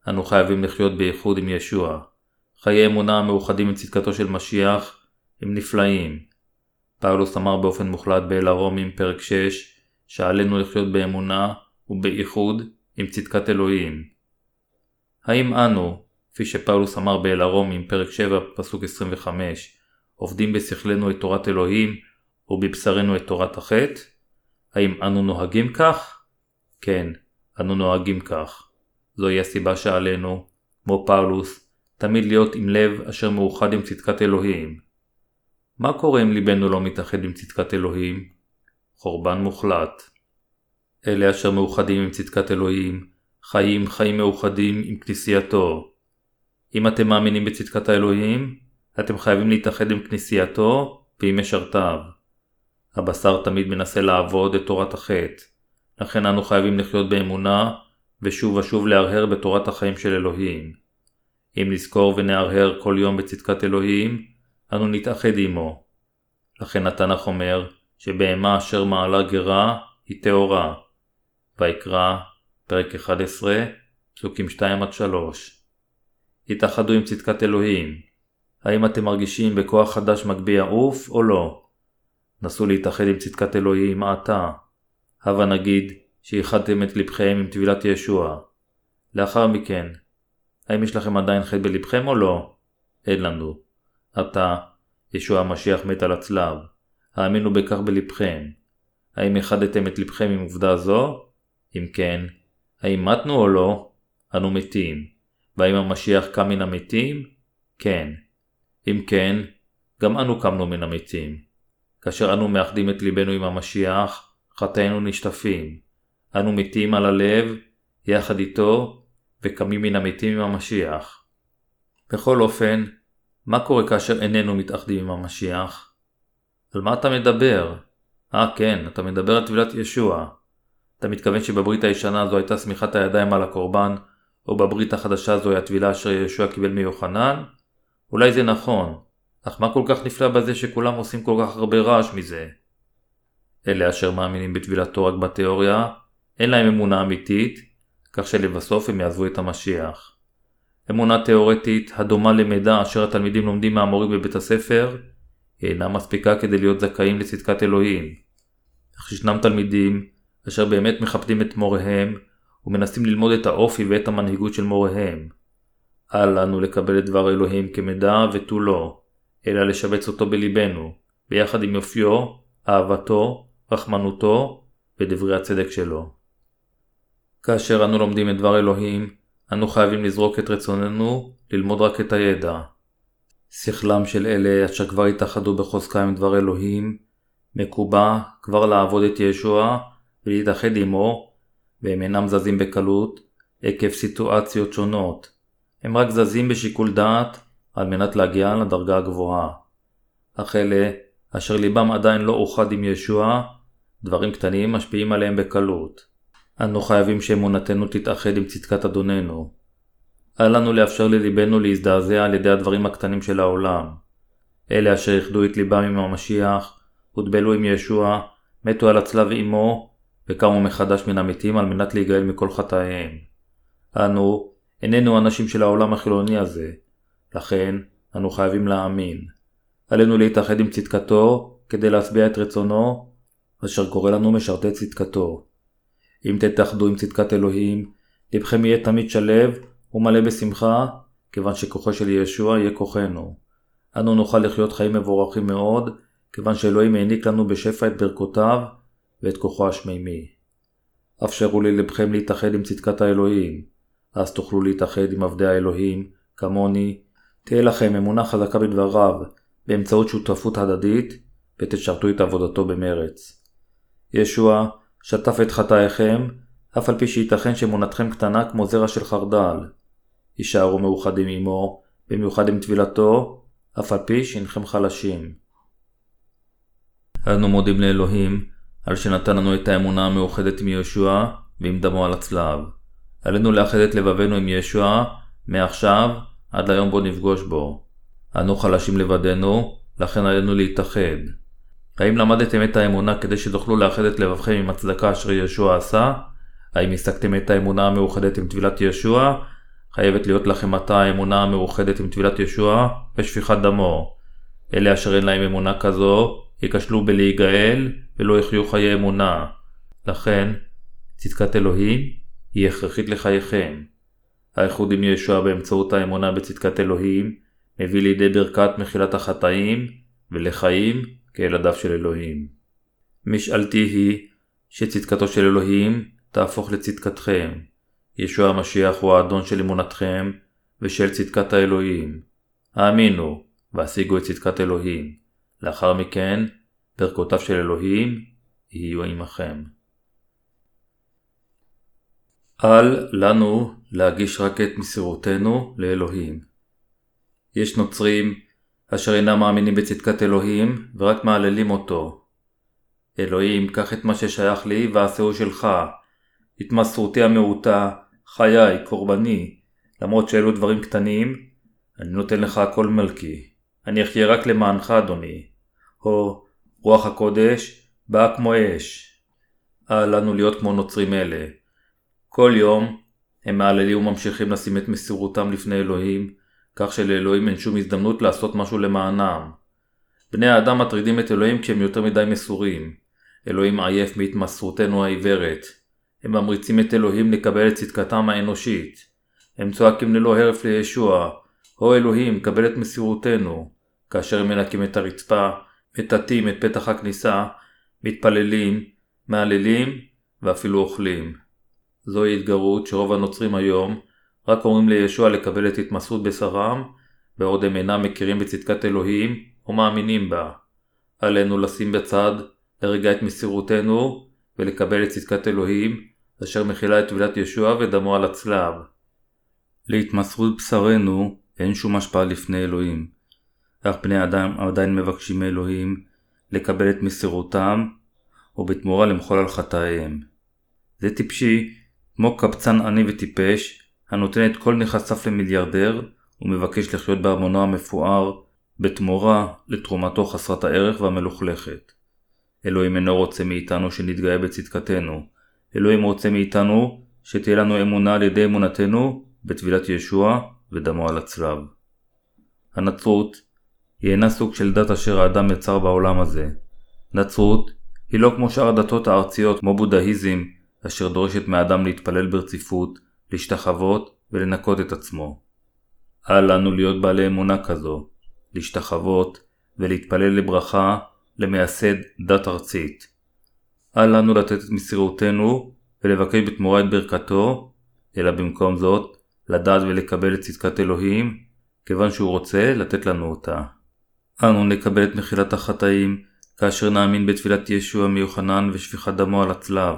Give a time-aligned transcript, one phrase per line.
[0.09, 2.03] אנו חייבים לחיות בייחוד עם ישוע.
[2.61, 5.06] חיי אמונה המאוחדים עם צדקתו של משיח
[5.43, 6.19] הם נפלאים.
[7.00, 11.53] פאולוס אמר באופן מוחלט באל הרומים פרק 6 שעלינו לחיות באמונה
[11.89, 12.62] ובייחוד
[12.97, 14.05] עם צדקת אלוהים.
[15.25, 19.79] האם אנו, כפי שפאולוס אמר באל הרומים פרק 7 פסוק 25,
[20.15, 21.97] עובדים בשכלנו את תורת אלוהים
[22.49, 24.00] ובבשרנו את תורת החטא?
[24.75, 26.25] האם אנו נוהגים כך?
[26.81, 27.12] כן,
[27.61, 28.69] אנו נוהגים כך.
[29.15, 30.47] זוהי הסיבה שעלינו,
[30.85, 31.69] כמו פאולוס,
[31.99, 34.81] תמיד להיות עם לב אשר מאוחד עם צדקת אלוהים.
[35.79, 38.29] מה קורה אם ליבנו לא מתאחד עם צדקת אלוהים?
[38.97, 40.03] חורבן מוחלט.
[41.06, 43.06] אלה אשר מאוחדים עם צדקת אלוהים,
[43.44, 45.93] חיים חיים מאוחדים עם כנסייתו.
[46.75, 48.59] אם אתם מאמינים בצדקת האלוהים,
[49.01, 51.99] אתם חייבים להתאחד עם כנסייתו ועם משרתיו.
[52.97, 55.43] הבשר תמיד מנסה לעבוד את תורת החטא,
[56.01, 57.75] לכן אנו חייבים לחיות באמונה
[58.23, 60.73] ושוב ושוב להרהר בתורת החיים של אלוהים.
[61.56, 64.27] אם נזכור ונהרהר כל יום בצדקת אלוהים,
[64.73, 65.85] אנו נתאחד עמו.
[66.61, 67.69] לכן התנ"ך אומר
[67.99, 70.75] שבהמה אשר מעלה גרה היא טהורה.
[71.63, 72.19] ויקרא,
[72.67, 73.65] פרק 11,
[74.15, 74.63] פסוקים 2-3.
[76.51, 78.01] התאחדו עם צדקת אלוהים.
[78.65, 81.65] האם אתם מרגישים בכוח חדש מגביה עוף או לא?
[82.43, 84.51] נסו להתאחד עם צדקת אלוהים עתה.
[85.23, 85.93] הבה נגיד
[86.23, 88.41] שאיחדתם את לבכם עם טבילת ישוע.
[89.15, 89.87] לאחר מכן,
[90.69, 92.55] האם יש לכם עדיין חטא בלבכם או לא?
[93.07, 93.59] אין לנו.
[94.15, 94.57] עתה,
[95.15, 96.59] ישוע המשיח מת על הצלב.
[97.15, 98.43] האמינו בכך בלבכם.
[99.17, 101.31] האם איחדתם את לבכם עם עובדה זו?
[101.76, 102.26] אם כן,
[102.82, 103.93] האם מתנו או לא?
[104.34, 105.06] אנו מתים.
[105.56, 107.26] והאם המשיח קם מן המתים?
[107.79, 108.12] כן.
[108.86, 109.36] אם כן,
[110.02, 111.38] גם אנו קמנו מן המתים.
[112.02, 115.79] כאשר אנו מאחדים את ליבנו עם המשיח, חטאינו נשטפים.
[116.36, 117.56] אנו מתים על הלב,
[118.06, 119.02] יחד איתו,
[119.43, 121.24] וקמים מן המתים עם המשיח.
[122.12, 122.84] בכל אופן,
[123.46, 125.93] מה קורה כאשר איננו מתאחדים עם המשיח?
[126.74, 127.76] על מה אתה מדבר?
[128.34, 130.29] אה כן, אתה מדבר על טבילת ישוע.
[131.03, 133.94] אתה מתכוון שבברית הישנה זו הייתה סמיכת הידיים על הקורבן,
[134.49, 137.43] או בברית החדשה זוהי הטבילה אשר ישוע קיבל מיוחנן?
[138.13, 138.99] אולי זה נכון,
[139.43, 142.49] אך מה כל כך נפלא בזה שכולם עושים כל כך הרבה רעש מזה?
[143.69, 145.89] אלה אשר מאמינים בטבילתו רק בתיאוריה,
[146.39, 147.59] אין להם אמונה אמיתית,
[148.13, 150.17] כך שלבסוף הם יעזבו את המשיח.
[150.91, 154.97] אמונה תאורטית הדומה למידע אשר התלמידים לומדים מהמורים בבית הספר,
[155.61, 158.15] היא אינה מספיקה כדי להיות זכאים לצדקת אלוהים.
[159.01, 160.12] אך ישנם תלמידים
[160.49, 162.15] אשר באמת מכבדים את מוריהם
[162.67, 165.29] ומנסים ללמוד את האופי ואת המנהיגות של מוריהם.
[166.15, 169.01] אל לנו לקבל את דבר אלוהים כמידע ותו לא,
[169.46, 170.94] אלא לשבץ אותו בליבנו,
[171.31, 172.27] ביחד עם יופיו,
[172.69, 174.65] אהבתו, רחמנותו
[175.01, 176.11] ודברי הצדק שלו.
[177.43, 179.11] כאשר אנו לומדים את דבר אלוהים,
[179.53, 182.61] אנו חייבים לזרוק את רצוננו ללמוד רק את הידע.
[183.51, 186.99] שכלם של אלה אשר כבר התאחדו בחוזקה עם דבר אלוהים,
[187.56, 189.79] מקובע כבר לעבוד את ישוע
[190.26, 191.32] ולהתאחד עמו,
[191.82, 193.20] והם אינם זזים בקלות
[193.62, 195.31] עקב סיטואציות שונות.
[195.82, 197.41] הם רק זזים בשיקול דעת
[197.74, 199.48] על מנת להגיע לדרגה הגבוהה.
[200.34, 200.91] אך אלה
[201.31, 203.43] אשר ליבם עדיין לא אוחד עם ישוע,
[204.05, 206.06] דברים קטנים משפיעים עליהם בקלות.
[206.60, 209.52] אנו חייבים שאמונתנו תתאחד עם צדקת אדוננו.
[210.41, 213.86] אל לנו לאפשר לליבנו להזדעזע על ידי הדברים הקטנים של העולם.
[214.70, 216.81] אלה אשר איחדו את ליבם עם המשיח,
[217.12, 218.20] הוטבלו עם ישוע,
[218.64, 219.92] מתו על הצלב עמו,
[220.29, 223.10] וקמו מחדש מן המתים על מנת להיגאל מכל חטאיהם.
[223.96, 224.52] אנו
[224.82, 226.72] איננו אנשים של העולם החילוני הזה,
[227.34, 227.76] לכן
[228.17, 229.20] אנו חייבים להאמין.
[229.91, 233.12] עלינו להתאחד עם צדקתו כדי להשביע את רצונו,
[233.64, 235.46] אשר קורא לנו משרתי צדקתו.
[236.26, 237.93] אם תתאחדו עם צדקת אלוהים,
[238.32, 239.52] לבכם יהיה תמיד שלו
[239.94, 240.86] ומלא בשמחה,
[241.32, 243.36] כיוון שכוחו של ישוע יהיה כוחנו.
[243.96, 245.96] אנו נוכל לחיות חיים מבורכים מאוד,
[246.32, 248.62] כיוון שאלוהים העניק לנו בשפע את ברכותיו
[249.22, 250.29] ואת כוחו השמימי.
[251.24, 253.64] אפשרו לי לבכם להתאחד עם צדקת האלוהים,
[254.14, 257.02] אז תוכלו להתאחד עם עבדי האלוהים, כמוני,
[257.44, 259.14] תהיה לכם אמונה חזקה בדבריו,
[259.67, 261.22] באמצעות שותפות הדדית,
[261.62, 263.43] ותשרתו את עבודתו במרץ.
[264.14, 264.69] ישוע
[265.02, 266.29] שטף את חטאיכם,
[266.79, 269.56] אף על פי שייתכן שאמונתכם קטנה כמו זרע של חרדל.
[270.38, 273.43] הישארו מאוחדים עמו, במיוחד עם טבילתו,
[273.81, 275.34] אף על פי שאינכם חלשים.
[277.26, 278.52] אנו מודים לאלוהים
[278.86, 281.24] על שנתן לנו את האמונה המאוחדת עם יהושע
[281.60, 282.60] ועם דמו על הצלב.
[283.24, 285.05] עלינו לאחד את לבבינו עם ישוע,
[285.48, 286.10] מעכשיו
[286.53, 287.84] עד ליום בו נפגוש בו.
[288.36, 291.19] אנו חלשים לבדנו, לכן עלינו להתאחד.
[291.98, 296.12] האם למדתם את האמונה כדי שתוכלו לאחד את לבבכם עם הצדקה אשר ישוע עשה?
[296.74, 299.44] האם השגתם את האמונה המאוחדת עם טבילת ישוע?
[299.94, 304.17] חייבת להיות לכם עתה האמונה המאוחדת עם טבילת ישוע ושפיכת דמו.
[304.74, 309.47] אלה אשר אין להם אמונה כזו, ייכשלו בלהיגאל ולא יחיו חיי אמונה.
[310.07, 310.53] לכן,
[311.17, 312.01] צדקת אלוהים
[312.55, 313.83] היא הכרחית לחייכם.
[314.57, 317.37] האיחוד עם ישוע באמצעות האמונה בצדקת אלוהים
[317.81, 319.87] מביא לידי ברכת מחילת החטאים
[320.31, 321.03] ולחיים
[321.35, 322.49] כילדיו של אלוהים.
[323.27, 324.29] משאלתי היא
[324.69, 327.51] שצדקתו של אלוהים תהפוך לצדקתכם.
[328.19, 330.33] ישוע המשיח הוא האדון של אמונתכם
[330.83, 332.21] ושל צדקת האלוהים.
[332.75, 335.17] האמינו והשיגו את צדקת אלוהים.
[335.63, 336.45] לאחר מכן,
[336.99, 338.25] ברכותיו של אלוהים
[338.72, 339.65] יהיו עמכם.
[342.65, 346.41] אל לנו להגיש רק את מסירותנו לאלוהים.
[347.56, 348.41] יש נוצרים
[348.94, 352.25] אשר אינם מאמינים בצדקת אלוהים ורק מהללים אותו.
[353.19, 355.69] אלוהים, קח את מה ששייך לי ועשהו שלך.
[356.61, 357.91] התמסרותי המעוטה,
[358.27, 359.61] חיי, קורבני,
[360.03, 361.46] למרות שאלו דברים קטנים,
[362.01, 363.51] אני נותן לך הכל מלכי.
[363.87, 365.46] אני אחיה רק למענך, אדוני.
[366.05, 366.44] או,
[366.82, 369.12] רוח הקודש, באה כמו אש.
[369.91, 371.46] אל לנו להיות כמו נוצרים אלה.
[372.29, 373.01] כל יום
[373.44, 376.32] הם מהללים וממשיכים לשים את מסירותם לפני אלוהים,
[376.77, 379.51] כך שלאלוהים אין שום הזדמנות לעשות משהו למענם.
[380.32, 382.94] בני האדם מטרידים את אלוהים כי הם יותר מדי מסורים.
[383.48, 385.67] אלוהים עייף מהתמסרותנו העיוורת.
[386.24, 389.06] הם ממריצים את אלוהים לקבל את צדקתם האנושית.
[389.58, 391.31] הם צועקים ללא הרף לישוע,
[391.74, 393.72] הו אלוהים, קבל את מסירותנו.
[394.10, 395.51] כאשר הם מנקים את הרצפה,
[395.99, 397.46] מטאטאים את פתח הכניסה,
[398.05, 398.84] מתפללים,
[399.29, 399.99] מהללים
[400.43, 401.37] ואפילו אוכלים.
[402.03, 404.01] זוהי התגרות שרוב הנוצרים היום
[404.49, 406.82] רק אומרים לישוע לקבל את התמסרות בשרם,
[407.39, 410.53] בעוד הם אינם מכירים בצדקת אלוהים או מאמינים בה.
[411.19, 412.32] עלינו לשים בצד
[412.82, 414.27] לרגע את מסירותנו
[414.58, 416.01] ולקבל את צדקת אלוהים,
[416.43, 418.75] אשר מכילה את טבילת ישוע ודמו על הצלב.
[419.89, 423.06] להתמסרות בשרנו אין שום השפעה לפני אלוהים,
[423.82, 426.05] אך בני אדם עדיין מבקשים מאלוהים
[426.53, 427.89] לקבל את מסירותם,
[428.56, 430.20] ובתמורה למחול על חטאיהם.
[430.98, 431.74] זה טיפשי,
[432.17, 436.03] כמו קבצן עני וטיפש, הנותן את כל נכסיו למיליארדר,
[436.43, 438.41] ומבקש לחיות בארמונו המפואר,
[438.81, 441.93] בתמורה לתרומתו חסרת הערך והמלוכלכת.
[442.67, 445.27] אלוהים אינו רוצה מאיתנו שנתגאה בצדקתנו.
[445.77, 450.41] אלוהים רוצה מאיתנו שתהיה לנו אמונה על ידי אמונתנו בטבילת ישוע
[450.72, 451.58] ודמו על הצלב.
[452.74, 453.36] הנצרות
[454.03, 456.49] היא אינה סוג של דת אשר האדם יצר בעולם הזה.
[457.15, 457.71] נצרות
[458.09, 460.44] היא לא כמו שאר הדתות הארציות כמו בודהיזם,
[460.87, 462.99] אשר דורשת מאדם להתפלל ברציפות,
[463.32, 465.43] להשתחוות ולנקות את עצמו.
[466.31, 468.09] אל לנו להיות בעלי אמונה כזו,
[468.55, 469.41] להשתחוות
[469.79, 470.99] ולהתפלל לברכה
[471.39, 471.94] למייסד
[472.27, 473.06] דת ארצית.
[473.97, 477.73] אל לנו לתת את מסירותנו ולבקש בתמורה את ברכתו,
[478.17, 479.17] אלא במקום זאת,
[479.49, 481.39] לדעת ולקבל את צדקת אלוהים,
[481.87, 483.63] כיוון שהוא רוצה לתת לנו אותה.
[484.43, 486.22] אנו נקבל את מחילת החטאים,
[486.56, 489.96] כאשר נאמין בתפילת ישוע מיוחנן ושפיכת דמו על הצלב.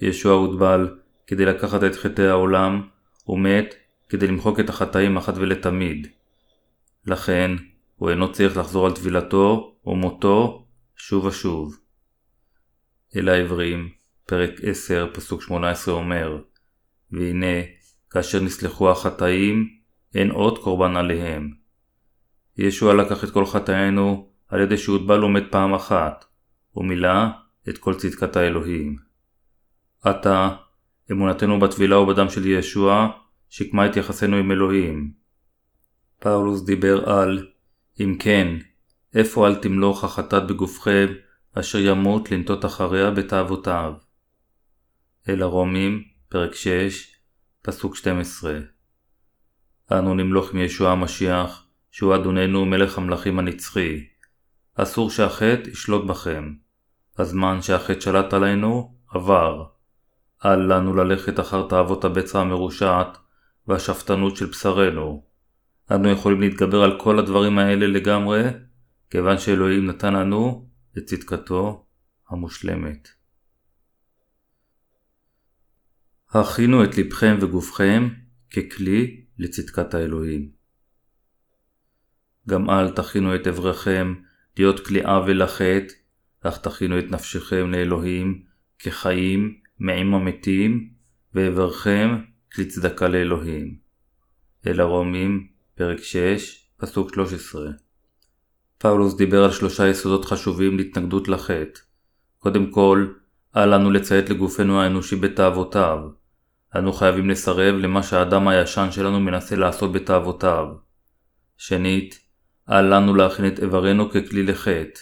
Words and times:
ישוע 0.00 0.32
הוטבל 0.32 0.98
כדי 1.26 1.44
לקחת 1.44 1.84
את 1.84 1.94
חטאי 1.94 2.28
העולם, 2.28 2.88
ומת 3.28 3.74
כדי 4.08 4.26
למחוק 4.26 4.60
את 4.60 4.68
החטאים 4.68 5.16
אחת 5.16 5.34
ולתמיד. 5.36 6.06
לכן, 7.06 7.50
הוא 7.96 8.10
אינו 8.10 8.32
צריך 8.32 8.56
לחזור 8.56 8.86
על 8.86 8.92
טבילתו 8.92 9.76
ומותו 9.86 10.66
שוב 10.96 11.24
ושוב. 11.24 11.78
אל 13.16 13.28
העברים, 13.28 13.88
פרק 14.26 14.50
10, 14.62 15.08
פסוק 15.12 15.42
18 15.42 15.94
אומר, 15.94 16.38
והנה, 17.12 17.62
כאשר 18.10 18.40
נסלחו 18.40 18.90
החטאים, 18.90 19.68
אין 20.14 20.30
עוד 20.30 20.58
קורבן 20.58 20.96
עליהם. 20.96 21.63
ישוע 22.56 22.94
לקח 22.94 23.24
את 23.24 23.30
כל 23.30 23.46
חטאינו 23.46 24.28
על 24.48 24.60
ידי 24.60 24.78
שהוטבל 24.78 25.24
ומת 25.24 25.44
פעם 25.50 25.74
אחת, 25.74 26.24
ומילא 26.76 27.24
את 27.68 27.78
כל 27.78 27.94
צדקת 27.94 28.36
האלוהים. 28.36 28.96
עתה, 30.02 30.56
אמונתנו 31.10 31.60
בטבילה 31.60 31.98
ובדם 31.98 32.28
של 32.28 32.46
ישוע, 32.46 33.08
שיקמה 33.48 33.86
את 33.86 33.96
יחסנו 33.96 34.36
עם 34.36 34.52
אלוהים. 34.52 35.12
פאולוס 36.20 36.64
דיבר 36.64 37.10
על 37.10 37.46
אם 38.00 38.16
כן, 38.18 38.48
איפה 39.14 39.46
אל 39.46 39.54
תמלוך 39.54 40.04
החטאת 40.04 40.46
בגופכם, 40.46 41.06
אשר 41.52 41.78
ימות 41.78 42.30
לנטות 42.30 42.64
אחריה 42.64 43.10
בתאוותיו. 43.10 43.92
אל 45.28 45.42
הרומים, 45.42 46.04
פרק 46.28 46.54
6, 46.54 47.16
פסוק 47.62 47.96
12 47.96 48.58
אנו 49.92 50.14
נמלוך 50.14 50.50
עם 50.52 50.58
ישוע 50.58 50.90
המשיח, 50.90 51.63
שהוא 51.94 52.14
אדוננו 52.14 52.58
ומלך 52.58 52.98
המלכים 52.98 53.38
הנצחי. 53.38 54.04
אסור 54.74 55.10
שהחטא 55.10 55.70
ישלוט 55.70 56.04
בכם. 56.06 56.54
הזמן 57.18 57.62
שהחטא 57.62 58.00
שלט 58.00 58.32
עלינו 58.34 58.94
עבר. 59.08 59.64
אל 60.44 60.74
לנו 60.74 60.94
ללכת 60.94 61.40
אחר 61.40 61.68
תאוות 61.68 62.04
הבצע 62.04 62.40
המרושעת 62.40 63.18
והשפטנות 63.68 64.36
של 64.36 64.46
בשרנו. 64.46 65.24
אנו 65.90 66.08
יכולים 66.08 66.40
להתגבר 66.40 66.82
על 66.82 67.00
כל 67.00 67.18
הדברים 67.18 67.58
האלה 67.58 67.86
לגמרי, 67.86 68.42
כיוון 69.10 69.38
שאלוהים 69.38 69.86
נתן 69.86 70.14
לנו 70.14 70.68
את 70.98 71.04
צדקתו 71.04 71.86
המושלמת. 72.28 73.08
הכינו 76.30 76.84
את 76.84 76.98
לבכם 76.98 77.36
וגופכם 77.40 78.08
ככלי 78.50 79.24
לצדקת 79.38 79.94
האלוהים. 79.94 80.53
גם 82.48 82.70
אל 82.70 82.90
תכינו 82.90 83.34
את 83.34 83.46
אבריכם 83.46 84.14
להיות 84.58 84.86
כלי 84.86 85.02
עוול 85.04 85.42
לחטא, 85.42 85.94
אך 86.40 86.58
תכינו 86.58 86.98
את 86.98 87.04
נפשכם 87.10 87.70
לאלוהים 87.70 88.42
כחיים 88.78 89.54
מעם 89.78 90.14
המתים, 90.14 90.88
ואברכם 91.34 92.18
כלי 92.52 92.66
צדקה 92.66 93.08
לאלוהים. 93.08 93.76
אל 94.66 94.80
הרומים, 94.80 95.46
פרק 95.74 96.02
6, 96.02 96.68
פסוק 96.76 97.14
13. 97.14 97.70
פאולוס 98.78 99.16
דיבר 99.16 99.44
על 99.44 99.50
שלושה 99.50 99.88
יסודות 99.88 100.24
חשובים 100.24 100.76
להתנגדות 100.76 101.28
לחטא. 101.28 101.80
קודם 102.38 102.70
כל, 102.70 103.06
אל 103.56 103.74
לנו 103.74 103.90
לציית 103.90 104.30
לגופנו 104.30 104.80
האנושי 104.80 105.16
בתאוותיו. 105.16 105.98
אנו 106.76 106.92
חייבים 106.92 107.30
לסרב 107.30 107.74
למה 107.74 108.02
שהאדם 108.02 108.48
הישן 108.48 108.88
שלנו 108.90 109.20
מנסה 109.20 109.56
לעשות 109.56 109.92
בתאוותיו. 109.92 110.66
שנית, 111.56 112.23
אל 112.70 112.94
לנו 112.94 113.14
להכין 113.14 113.46
את 113.46 113.58
איברנו 113.58 114.10
ככלי 114.10 114.42
לחטא. 114.42 115.00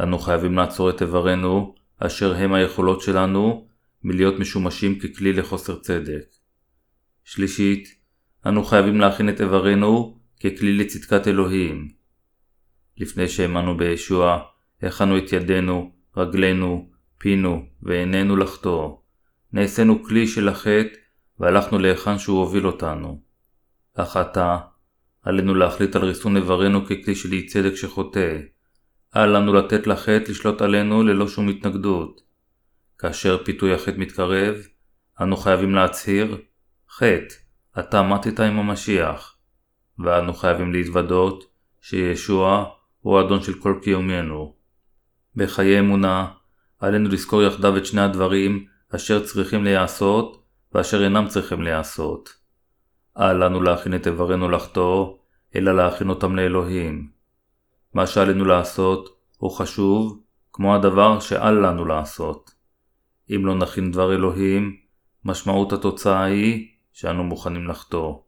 אנו 0.00 0.18
חייבים 0.18 0.54
לעצור 0.54 0.90
את 0.90 1.02
איברנו, 1.02 1.74
אשר 1.98 2.34
הם 2.34 2.54
היכולות 2.54 3.00
שלנו, 3.00 3.68
מלהיות 4.04 4.38
משומשים 4.38 4.98
ככלי 4.98 5.32
לחוסר 5.32 5.78
צדק. 5.78 6.24
שלישית, 7.24 7.88
אנו 8.46 8.64
חייבים 8.64 9.00
להכין 9.00 9.28
את 9.28 9.40
איברנו 9.40 10.18
ככלי 10.40 10.72
לצדקת 10.72 11.28
אלוהים. 11.28 11.92
לפני 12.96 13.28
שהאמנו 13.28 13.76
בישוע, 13.76 14.38
הכנו 14.82 15.18
את 15.18 15.32
ידינו, 15.32 15.92
רגלינו, 16.16 16.90
פינו 17.18 17.66
ועינינו 17.82 18.36
לחטוא. 18.36 18.96
נעשינו 19.52 20.04
כלי 20.04 20.26
של 20.26 20.48
החטא 20.48 20.96
והלכנו 21.38 21.78
להיכן 21.78 22.18
שהוא 22.18 22.38
הוביל 22.40 22.66
אותנו. 22.66 23.20
אך 23.94 24.16
עתה, 24.16 24.58
עלינו 25.24 25.54
להחליט 25.54 25.96
על 25.96 26.04
ריסון 26.04 26.36
איברנו 26.36 26.84
ככלי 26.84 27.14
של 27.14 27.32
אי 27.32 27.46
צדק 27.46 27.74
שחוטא. 27.74 28.38
אל 29.16 29.36
לנו 29.36 29.52
לתת 29.52 29.86
לחטא 29.86 30.30
לשלוט 30.30 30.62
עלינו 30.62 31.02
ללא 31.02 31.28
שום 31.28 31.48
התנגדות. 31.48 32.20
כאשר 32.98 33.44
פיתוי 33.44 33.74
החטא 33.74 33.96
מתקרב, 33.98 34.56
אנו 35.20 35.36
חייבים 35.36 35.74
להצהיר, 35.74 36.38
חטא, 36.90 37.34
אתה 37.78 38.02
מתת 38.02 38.40
עם 38.40 38.58
המשיח, 38.58 39.36
ואנו 39.98 40.34
חייבים 40.34 40.72
להתוודות 40.72 41.44
שישוע 41.80 42.64
הוא 43.00 43.18
האדון 43.18 43.42
של 43.42 43.54
כל 43.54 43.78
קיומנו. 43.82 44.54
בחיי 45.36 45.80
אמונה, 45.80 46.26
עלינו 46.78 47.08
לזכור 47.08 47.42
יחדיו 47.42 47.76
את 47.76 47.86
שני 47.86 48.00
הדברים 48.00 48.66
אשר 48.94 49.26
צריכים 49.26 49.64
להיעשות 49.64 50.44
ואשר 50.74 51.04
אינם 51.04 51.28
צריכים 51.28 51.62
להיעשות. 51.62 52.43
אל 53.18 53.44
לנו 53.44 53.62
להכין 53.62 53.94
את 53.94 54.06
איברנו 54.06 54.48
לחטוא, 54.48 55.16
אלא 55.56 55.76
להכין 55.76 56.08
אותם 56.08 56.36
לאלוהים. 56.36 57.08
מה 57.94 58.06
שעלינו 58.06 58.44
לעשות 58.44 59.18
הוא 59.38 59.50
חשוב 59.50 60.20
כמו 60.52 60.74
הדבר 60.74 61.20
שאל 61.20 61.66
לנו 61.66 61.84
לעשות. 61.84 62.54
אם 63.30 63.46
לא 63.46 63.54
נכין 63.54 63.90
דבר 63.90 64.14
אלוהים, 64.14 64.76
משמעות 65.24 65.72
התוצאה 65.72 66.24
היא 66.24 66.68
שאנו 66.92 67.24
מוכנים 67.24 67.68
לחטוא. 67.68 68.18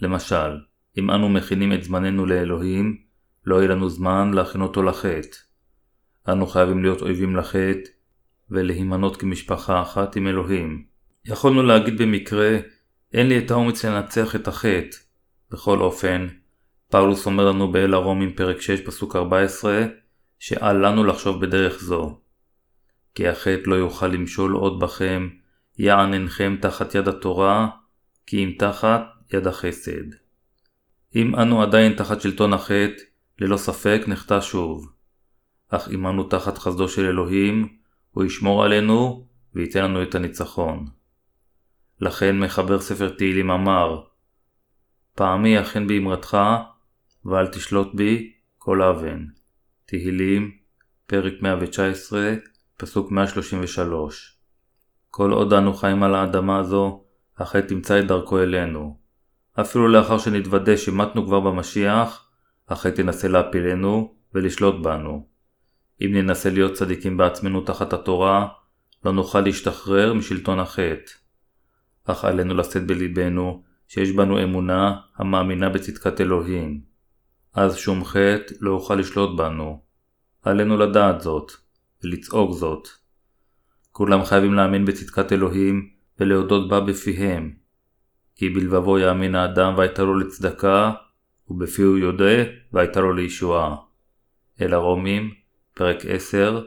למשל, 0.00 0.58
אם 0.98 1.10
אנו 1.10 1.28
מכינים 1.28 1.72
את 1.72 1.84
זמננו 1.84 2.26
לאלוהים, 2.26 2.96
לא 3.44 3.56
יהיה 3.56 3.68
לנו 3.68 3.88
זמן 3.88 4.30
להכין 4.34 4.60
אותו 4.60 4.82
לחטא. 4.82 5.36
אנו 6.28 6.46
חייבים 6.46 6.82
להיות 6.82 7.02
אויבים 7.02 7.36
לחטא, 7.36 7.90
ולהימנות 8.50 9.16
כמשפחה 9.16 9.82
אחת 9.82 10.16
עם 10.16 10.26
אלוהים. 10.26 10.84
יכולנו 11.24 11.62
להגיד 11.62 12.02
במקרה, 12.02 12.58
אין 13.12 13.28
לי 13.28 13.38
את 13.38 13.50
האומץ 13.50 13.84
לנצח 13.84 14.36
את 14.36 14.48
החטא. 14.48 14.96
בכל 15.50 15.80
אופן, 15.80 16.26
פאולוס 16.90 17.26
אומר 17.26 17.48
לנו 17.48 17.72
באל 17.72 17.94
הרומים 17.94 18.34
פרק 18.34 18.60
6 18.60 18.80
פסוק 18.80 19.16
14, 19.16 19.86
שאל 20.38 20.86
לנו 20.86 21.04
לחשוב 21.04 21.40
בדרך 21.40 21.82
זו. 21.82 22.20
כי 23.14 23.28
החטא 23.28 23.62
לא 23.66 23.74
יוכל 23.74 24.06
למשול 24.06 24.52
עוד 24.52 24.80
בכם, 24.80 25.28
יען 25.78 26.14
אינכם 26.14 26.56
תחת 26.60 26.94
יד 26.94 27.08
התורה, 27.08 27.68
כי 28.26 28.44
אם 28.44 28.52
תחת 28.58 29.02
יד 29.32 29.46
החסד. 29.46 30.04
אם 31.16 31.36
אנו 31.36 31.62
עדיין 31.62 31.94
תחת 31.94 32.20
שלטון 32.20 32.52
החטא, 32.52 33.02
ללא 33.38 33.56
ספק 33.56 34.02
נחטא 34.06 34.40
שוב. 34.40 34.92
אך 35.68 35.88
אם 35.88 36.06
אנו 36.06 36.24
תחת 36.24 36.58
חסדו 36.58 36.88
של 36.88 37.06
אלוהים, 37.06 37.68
הוא 38.10 38.24
ישמור 38.24 38.64
עלינו 38.64 39.26
וייתן 39.54 39.84
לנו 39.84 40.02
את 40.02 40.14
הניצחון. 40.14 41.01
לכן 42.00 42.38
מחבר 42.38 42.80
ספר 42.80 43.08
תהילים 43.08 43.50
אמר, 43.50 44.02
פעמי 45.14 45.60
אכן 45.60 45.86
באמרתך, 45.86 46.38
ואל 47.24 47.46
תשלוט 47.46 47.94
בי 47.94 48.32
כל 48.58 48.82
אבן. 48.82 49.24
תהילים, 49.86 50.50
פרק 51.06 51.32
119, 51.42 52.34
פסוק 52.76 53.10
133. 53.10 54.38
כל 55.10 55.32
עוד 55.32 55.52
אנו 55.52 55.74
חיים 55.74 56.02
על 56.02 56.14
האדמה 56.14 56.58
הזו, 56.58 57.04
החטא 57.38 57.66
תמצא 57.66 58.00
את 58.00 58.06
דרכו 58.06 58.38
אלינו. 58.38 58.96
אפילו 59.60 59.88
לאחר 59.88 60.18
שנתוודה 60.18 60.76
שמתנו 60.76 61.26
כבר 61.26 61.40
במשיח, 61.40 62.28
החטא 62.68 63.00
ינסה 63.00 63.28
להפילנו 63.28 64.14
ולשלוט 64.34 64.84
בנו. 64.84 65.26
אם 66.00 66.10
ננסה 66.12 66.50
להיות 66.50 66.72
צדיקים 66.72 67.16
בעצמנו 67.16 67.60
תחת 67.60 67.92
התורה, 67.92 68.48
לא 69.04 69.12
נוכל 69.12 69.40
להשתחרר 69.40 70.14
משלטון 70.14 70.60
החטא. 70.60 71.21
אך 72.04 72.24
עלינו 72.24 72.54
לשאת 72.54 72.86
בליבנו 72.86 73.62
שיש 73.88 74.10
בנו 74.10 74.42
אמונה 74.42 74.96
המאמינה 75.16 75.68
בצדקת 75.68 76.20
אלוהים. 76.20 76.80
אז 77.54 77.76
שום 77.76 78.04
חטא 78.04 78.54
לא 78.60 78.70
יוכל 78.70 78.94
לשלוט 78.94 79.38
בנו. 79.38 79.80
עלינו 80.42 80.76
לדעת 80.76 81.20
זאת, 81.20 81.52
ולצעוק 82.04 82.52
זאת. 82.52 82.88
כולם 83.92 84.24
חייבים 84.24 84.54
להאמין 84.54 84.84
בצדקת 84.84 85.32
אלוהים 85.32 85.88
ולהודות 86.20 86.68
בה 86.68 86.80
בפיהם. 86.80 87.52
כי 88.36 88.48
בלבבו 88.48 88.98
יאמין 88.98 89.34
האדם 89.34 89.74
והייתה 89.76 90.02
לו 90.02 90.18
לצדקה, 90.18 90.92
ובפיהו 91.48 91.98
יודה 91.98 92.44
והייתה 92.72 93.00
לו 93.00 93.12
לישועה. 93.12 93.76
אל 94.60 94.74
הרומים, 94.74 95.34
פרק 95.74 96.06
10, 96.08 96.64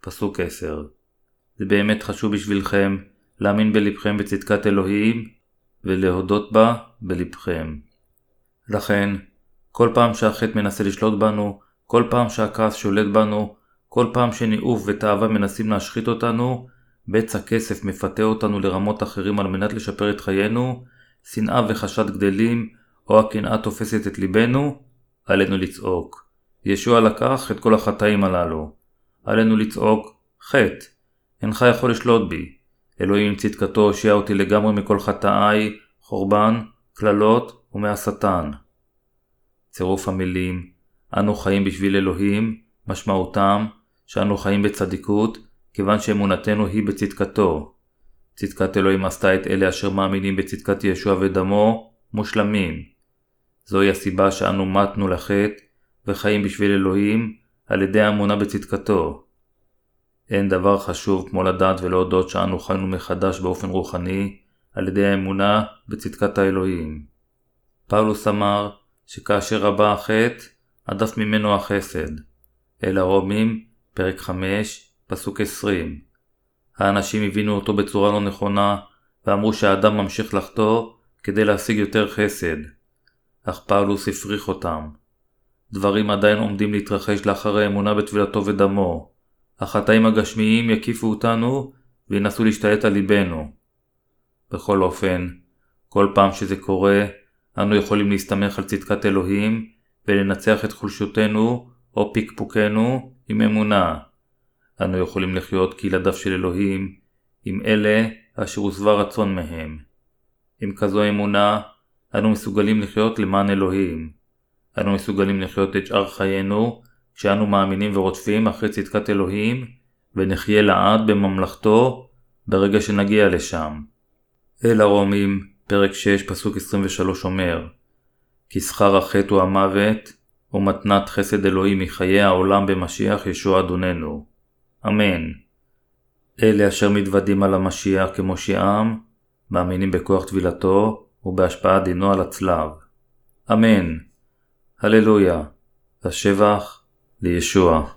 פסוק 0.00 0.40
10. 0.40 0.86
זה 1.58 1.64
באמת 1.64 2.02
חשוב 2.02 2.32
בשבילכם 2.32 2.96
להאמין 3.40 3.72
בלבכם 3.72 4.16
בצדקת 4.16 4.66
אלוהים 4.66 5.28
ולהודות 5.84 6.52
בה 6.52 6.74
בלבכם. 7.00 7.76
לכן, 8.68 9.10
כל 9.72 9.90
פעם 9.94 10.14
שהחטא 10.14 10.58
מנסה 10.58 10.84
לשלוט 10.84 11.18
בנו, 11.18 11.60
כל 11.86 12.04
פעם 12.10 12.28
שהכעס 12.28 12.74
שולט 12.74 13.06
בנו, 13.12 13.56
כל 13.88 14.06
פעם 14.12 14.32
שניאוף 14.32 14.82
ותאווה 14.86 15.28
מנסים 15.28 15.70
להשחית 15.70 16.08
אותנו, 16.08 16.66
בצע 17.08 17.42
כסף 17.42 17.84
מפתה 17.84 18.22
אותנו 18.22 18.60
לרמות 18.60 19.02
אחרים 19.02 19.40
על 19.40 19.46
מנת 19.46 19.72
לשפר 19.72 20.10
את 20.10 20.20
חיינו, 20.20 20.84
שנאה 21.24 21.66
וחשד 21.68 22.10
גדלים, 22.10 22.68
או 23.08 23.20
הקנאה 23.20 23.58
תופסת 23.58 24.06
את 24.06 24.18
ליבנו, 24.18 24.82
עלינו 25.26 25.56
לצעוק. 25.56 26.26
ישוע 26.64 27.00
לקח 27.00 27.50
את 27.50 27.60
כל 27.60 27.74
החטאים 27.74 28.24
הללו. 28.24 28.72
עלינו 29.24 29.56
לצעוק, 29.56 30.16
חטא, 30.42 30.86
אינך 31.42 31.64
יכול 31.70 31.90
לשלוט 31.90 32.30
בי. 32.30 32.56
אלוהים 33.00 33.34
צדקתו 33.34 33.80
הושיע 33.80 34.12
אותי 34.12 34.34
לגמרי 34.34 34.72
מכל 34.72 35.00
חטאיי, 35.00 35.78
חורבן, 36.00 36.60
קללות 36.94 37.66
ומהשטן. 37.74 38.50
צירוף 39.70 40.08
המילים 40.08 40.70
אנו 41.16 41.34
חיים 41.34 41.64
בשביל 41.64 41.96
אלוהים, 41.96 42.60
משמעותם 42.88 43.66
שאנו 44.06 44.36
חיים 44.36 44.62
בצדיקות, 44.62 45.38
כיוון 45.74 46.00
שאמונתנו 46.00 46.66
היא 46.66 46.86
בצדקתו. 46.86 47.74
צדקת 48.36 48.76
אלוהים 48.76 49.04
עשתה 49.04 49.34
את 49.34 49.46
אלה 49.46 49.68
אשר 49.68 49.90
מאמינים 49.90 50.36
בצדקת 50.36 50.84
ישוע 50.84 51.18
ודמו, 51.20 51.92
מושלמים. 52.12 52.82
זוהי 53.66 53.90
הסיבה 53.90 54.30
שאנו 54.30 54.66
מתנו 54.66 55.08
לחטא, 55.08 55.62
וחיים 56.06 56.42
בשביל 56.42 56.70
אלוהים, 56.70 57.36
על 57.66 57.82
ידי 57.82 58.00
האמונה 58.00 58.36
בצדקתו. 58.36 59.25
אין 60.30 60.48
דבר 60.48 60.78
חשוב 60.78 61.28
כמו 61.30 61.42
לדעת 61.42 61.80
ולהודות 61.80 62.28
שאנו 62.28 62.58
חיינו 62.58 62.86
מחדש 62.86 63.40
באופן 63.40 63.68
רוחני, 63.68 64.38
על 64.74 64.88
ידי 64.88 65.06
האמונה 65.06 65.64
בצדקת 65.88 66.38
האלוהים. 66.38 67.06
פאולוס 67.88 68.28
אמר 68.28 68.70
שכאשר 69.06 69.62
רבה 69.62 69.92
החטא, 69.92 70.44
הדף 70.86 71.18
ממנו 71.18 71.54
החסד. 71.54 72.10
אל 72.84 72.98
הרומים, 72.98 73.64
פרק 73.94 74.18
5, 74.18 74.92
פסוק 75.06 75.40
20. 75.40 76.00
האנשים 76.78 77.30
הבינו 77.30 77.54
אותו 77.54 77.72
בצורה 77.72 78.12
לא 78.12 78.20
נכונה, 78.20 78.76
ואמרו 79.26 79.52
שהאדם 79.52 79.96
ממשיך 79.96 80.34
לחטוא 80.34 80.92
כדי 81.22 81.44
להשיג 81.44 81.76
יותר 81.78 82.08
חסד. 82.08 82.56
אך 83.44 83.60
פאולוס 83.66 84.08
הפריך 84.08 84.48
אותם. 84.48 84.88
דברים 85.72 86.10
עדיין 86.10 86.38
עומדים 86.38 86.72
להתרחש 86.72 87.26
לאחר 87.26 87.56
האמונה 87.56 87.94
בטבילתו 87.94 88.46
ודמו. 88.46 89.15
החטאים 89.60 90.06
הגשמיים 90.06 90.70
יקיפו 90.70 91.06
אותנו 91.06 91.72
וינסו 92.10 92.44
להשתלט 92.44 92.84
על 92.84 92.92
ליבנו. 92.92 93.52
בכל 94.50 94.82
אופן, 94.82 95.28
כל 95.88 96.12
פעם 96.14 96.32
שזה 96.32 96.56
קורה, 96.56 97.06
אנו 97.58 97.76
יכולים 97.76 98.10
להסתמך 98.10 98.58
על 98.58 98.64
צדקת 98.64 99.06
אלוהים 99.06 99.68
ולנצח 100.08 100.64
את 100.64 100.72
חולשותנו 100.72 101.70
או 101.96 102.12
פקפוקנו 102.14 103.12
עם 103.28 103.40
אמונה. 103.40 103.98
אנו 104.80 104.98
יכולים 104.98 105.34
לחיות 105.34 105.80
כילדיו 105.80 106.12
של 106.12 106.32
אלוהים 106.32 106.96
עם 107.44 107.60
אלה 107.64 108.08
אשר 108.34 108.60
הוסבר 108.60 109.00
רצון 109.00 109.34
מהם. 109.34 109.78
עם 110.60 110.74
כזו 110.76 111.08
אמונה, 111.08 111.60
אנו 112.14 112.30
מסוגלים 112.30 112.80
לחיות 112.80 113.18
למען 113.18 113.50
אלוהים. 113.50 114.10
אנו 114.78 114.92
מסוגלים 114.92 115.40
לחיות 115.40 115.76
את 115.76 115.86
שאר 115.86 116.08
חיינו 116.08 116.82
כשאנו 117.16 117.46
מאמינים 117.46 117.96
ורודפים 117.96 118.46
אחרי 118.46 118.68
צדקת 118.68 119.10
אלוהים, 119.10 119.66
ונחיה 120.14 120.62
לעד 120.62 121.06
בממלכתו 121.06 122.10
ברגע 122.46 122.80
שנגיע 122.80 123.28
לשם. 123.28 123.82
אל 124.64 124.80
הרומים, 124.80 125.46
פרק 125.66 125.92
6, 125.92 126.22
פסוק 126.22 126.56
23 126.56 127.24
אומר 127.24 127.66
כי 128.50 128.60
שכר 128.60 128.96
החטא 128.96 129.34
הוא 129.34 129.42
המוות, 129.42 130.12
ומתנת 130.52 131.08
חסד 131.08 131.46
אלוהים 131.46 131.78
מחיי 131.78 132.20
העולם 132.20 132.66
במשיח 132.66 133.26
ישוע 133.26 133.60
אדוננו. 133.60 134.26
אמן. 134.86 135.32
אלה 136.42 136.68
אשר 136.68 136.90
מתוודים 136.90 137.42
על 137.42 137.54
המשיח 137.54 138.10
כמושיעם, 138.14 139.00
מאמינים 139.50 139.90
בכוח 139.90 140.24
טבילתו 140.24 141.06
ובהשפעת 141.24 141.84
דינו 141.84 142.12
על 142.12 142.20
הצלב. 142.20 142.70
אמן. 143.52 143.96
הללויה. 144.80 145.42
השבח 146.04 146.85
לישוע. 147.26 147.95